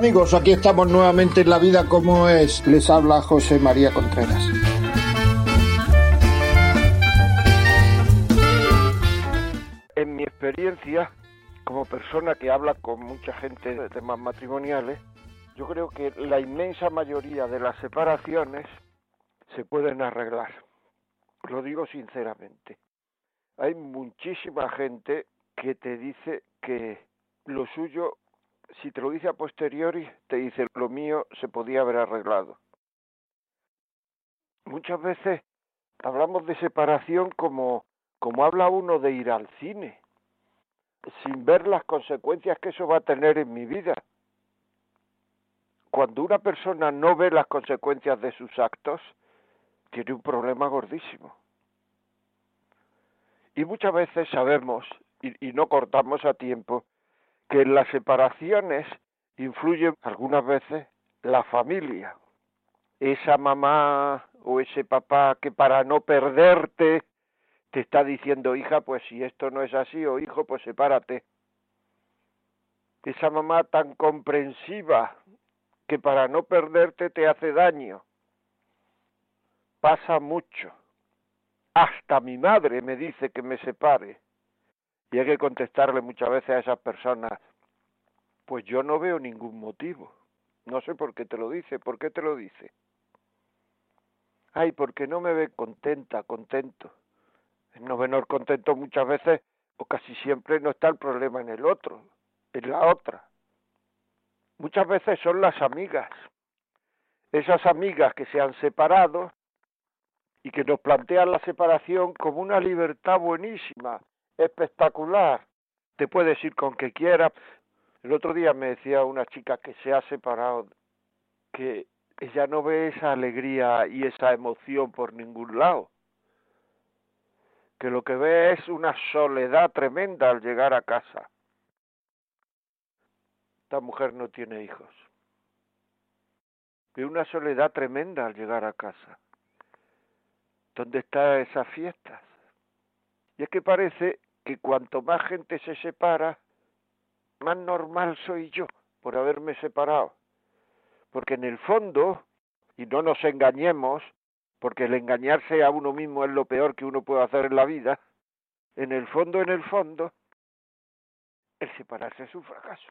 Amigos, 0.00 0.32
aquí 0.32 0.52
estamos 0.52 0.90
nuevamente 0.90 1.42
en 1.42 1.50
La 1.50 1.58
Vida 1.58 1.86
como 1.86 2.26
es. 2.26 2.66
Les 2.66 2.88
habla 2.88 3.20
José 3.20 3.58
María 3.58 3.92
Contreras. 3.92 4.48
En 9.94 10.16
mi 10.16 10.22
experiencia, 10.22 11.10
como 11.64 11.84
persona 11.84 12.34
que 12.34 12.50
habla 12.50 12.72
con 12.76 13.00
mucha 13.00 13.34
gente 13.34 13.74
de 13.74 13.90
temas 13.90 14.18
matrimoniales, 14.18 14.98
yo 15.56 15.68
creo 15.68 15.90
que 15.90 16.10
la 16.16 16.40
inmensa 16.40 16.88
mayoría 16.88 17.46
de 17.46 17.60
las 17.60 17.76
separaciones 17.80 18.64
se 19.54 19.66
pueden 19.66 20.00
arreglar. 20.00 20.50
Lo 21.46 21.60
digo 21.60 21.84
sinceramente. 21.84 22.78
Hay 23.58 23.74
muchísima 23.74 24.70
gente 24.70 25.26
que 25.54 25.74
te 25.74 25.98
dice 25.98 26.44
que 26.62 27.04
lo 27.44 27.66
suyo, 27.74 28.16
si 28.82 28.90
te 28.92 29.00
lo 29.00 29.10
dice 29.10 29.28
a 29.28 29.32
posteriori, 29.32 30.08
te 30.28 30.36
dice 30.36 30.66
lo 30.74 30.88
mío 30.88 31.26
se 31.40 31.48
podía 31.48 31.80
haber 31.80 31.96
arreglado. 31.96 32.58
Muchas 34.64 35.00
veces 35.02 35.42
hablamos 36.02 36.46
de 36.46 36.56
separación 36.56 37.30
como, 37.30 37.84
como 38.18 38.44
habla 38.44 38.68
uno 38.68 38.98
de 38.98 39.12
ir 39.12 39.30
al 39.30 39.48
cine, 39.58 40.00
sin 41.24 41.44
ver 41.44 41.66
las 41.66 41.84
consecuencias 41.84 42.58
que 42.58 42.70
eso 42.70 42.86
va 42.86 42.98
a 42.98 43.00
tener 43.00 43.38
en 43.38 43.52
mi 43.52 43.66
vida. 43.66 43.94
Cuando 45.90 46.22
una 46.22 46.38
persona 46.38 46.92
no 46.92 47.16
ve 47.16 47.30
las 47.30 47.46
consecuencias 47.46 48.20
de 48.20 48.32
sus 48.32 48.56
actos, 48.58 49.00
tiene 49.90 50.12
un 50.12 50.22
problema 50.22 50.68
gordísimo. 50.68 51.34
Y 53.56 53.64
muchas 53.64 53.92
veces 53.92 54.28
sabemos, 54.30 54.86
y, 55.20 55.48
y 55.48 55.52
no 55.52 55.66
cortamos 55.66 56.24
a 56.24 56.34
tiempo, 56.34 56.84
que 57.50 57.62
en 57.62 57.74
las 57.74 57.88
separaciones 57.88 58.86
influye 59.36 59.92
algunas 60.02 60.46
veces 60.46 60.86
la 61.22 61.42
familia. 61.44 62.16
Esa 63.00 63.36
mamá 63.36 64.28
o 64.42 64.60
ese 64.60 64.84
papá 64.84 65.36
que 65.40 65.50
para 65.50 65.82
no 65.84 66.00
perderte 66.00 67.02
te 67.70 67.80
está 67.80 68.04
diciendo, 68.04 68.56
hija, 68.56 68.80
pues 68.80 69.02
si 69.08 69.22
esto 69.22 69.50
no 69.50 69.62
es 69.62 69.74
así, 69.74 70.04
o 70.06 70.18
hijo, 70.18 70.44
pues 70.44 70.62
sepárate. 70.62 71.24
Esa 73.04 73.30
mamá 73.30 73.64
tan 73.64 73.94
comprensiva 73.94 75.16
que 75.88 75.98
para 75.98 76.28
no 76.28 76.44
perderte 76.44 77.10
te 77.10 77.26
hace 77.26 77.52
daño. 77.52 78.04
Pasa 79.80 80.20
mucho. 80.20 80.72
Hasta 81.74 82.20
mi 82.20 82.38
madre 82.38 82.82
me 82.82 82.96
dice 82.96 83.30
que 83.30 83.42
me 83.42 83.58
separe. 83.58 84.20
Y 85.10 85.18
hay 85.18 85.26
que 85.26 85.38
contestarle 85.38 86.00
muchas 86.00 86.30
veces 86.30 86.50
a 86.50 86.58
esas 86.60 86.78
personas, 86.78 87.32
pues 88.44 88.64
yo 88.64 88.82
no 88.82 88.98
veo 88.98 89.18
ningún 89.18 89.58
motivo. 89.58 90.14
No 90.66 90.80
sé 90.82 90.94
por 90.94 91.14
qué 91.14 91.24
te 91.24 91.36
lo 91.36 91.50
dice, 91.50 91.78
¿por 91.78 91.98
qué 91.98 92.10
te 92.10 92.22
lo 92.22 92.36
dice? 92.36 92.72
Ay, 94.52 94.72
porque 94.72 95.06
no 95.06 95.20
me 95.20 95.32
ve 95.32 95.48
contenta, 95.48 96.22
contento. 96.22 96.92
En 97.74 97.84
no 97.84 98.26
contento 98.26 98.74
muchas 98.74 99.06
veces, 99.06 99.42
o 99.76 99.84
casi 99.84 100.14
siempre, 100.16 100.60
no 100.60 100.70
está 100.70 100.88
el 100.88 100.96
problema 100.96 101.40
en 101.40 101.48
el 101.50 101.64
otro, 101.64 102.02
en 102.52 102.70
la 102.70 102.86
otra. 102.88 103.24
Muchas 104.58 104.86
veces 104.86 105.18
son 105.20 105.40
las 105.40 105.60
amigas, 105.62 106.10
esas 107.32 107.64
amigas 107.66 108.12
que 108.14 108.26
se 108.26 108.40
han 108.40 108.52
separado 108.60 109.32
y 110.42 110.50
que 110.50 110.64
nos 110.64 110.80
plantean 110.80 111.30
la 111.30 111.38
separación 111.40 112.12
como 112.14 112.40
una 112.40 112.60
libertad 112.60 113.18
buenísima, 113.18 114.00
espectacular. 114.44 115.46
Te 115.96 116.08
puedes 116.08 116.42
ir 116.44 116.54
con 116.54 116.74
que 116.74 116.92
quieras. 116.92 117.32
El 118.02 118.12
otro 118.12 118.32
día 118.32 118.54
me 118.54 118.70
decía 118.70 119.04
una 119.04 119.26
chica 119.26 119.58
que 119.58 119.74
se 119.82 119.92
ha 119.92 120.00
separado 120.08 120.66
que 121.52 121.86
ella 122.20 122.46
no 122.46 122.62
ve 122.62 122.88
esa 122.88 123.12
alegría 123.12 123.86
y 123.86 124.04
esa 124.04 124.32
emoción 124.32 124.92
por 124.92 125.12
ningún 125.12 125.58
lado. 125.58 125.90
Que 127.78 127.90
lo 127.90 128.02
que 128.02 128.14
ve 128.14 128.52
es 128.52 128.68
una 128.68 128.94
soledad 129.12 129.70
tremenda 129.72 130.30
al 130.30 130.40
llegar 130.40 130.74
a 130.74 130.82
casa. 130.82 131.30
Esta 133.62 133.80
mujer 133.80 134.12
no 134.12 134.28
tiene 134.28 134.64
hijos. 134.64 134.88
Ve 136.94 137.04
una 137.04 137.24
soledad 137.26 137.72
tremenda 137.72 138.26
al 138.26 138.34
llegar 138.34 138.64
a 138.64 138.72
casa. 138.72 139.18
¿Dónde 140.74 141.00
están 141.00 141.40
esas 141.40 141.66
fiestas? 141.68 142.22
Y 143.38 143.44
es 143.44 143.48
que 143.48 143.62
parece 143.62 144.18
que 144.50 144.58
cuanto 144.58 145.00
más 145.00 145.22
gente 145.28 145.60
se 145.60 145.76
separa, 145.76 146.36
más 147.38 147.56
normal 147.56 148.18
soy 148.26 148.50
yo 148.50 148.66
por 149.00 149.16
haberme 149.16 149.54
separado. 149.60 150.14
Porque 151.12 151.34
en 151.34 151.44
el 151.44 151.56
fondo, 151.58 152.24
y 152.76 152.86
no 152.86 153.00
nos 153.02 153.22
engañemos, 153.22 154.02
porque 154.58 154.86
el 154.86 154.94
engañarse 154.94 155.62
a 155.62 155.70
uno 155.70 155.92
mismo 155.92 156.24
es 156.24 156.30
lo 156.30 156.46
peor 156.46 156.74
que 156.74 156.84
uno 156.84 157.02
puede 157.02 157.22
hacer 157.22 157.46
en 157.46 157.54
la 157.54 157.64
vida, 157.64 158.00
en 158.74 158.90
el 158.90 159.06
fondo, 159.06 159.40
en 159.40 159.50
el 159.50 159.62
fondo, 159.64 160.12
el 161.60 161.70
separarse 161.76 162.24
es 162.24 162.34
un 162.34 162.42
fracaso. 162.42 162.90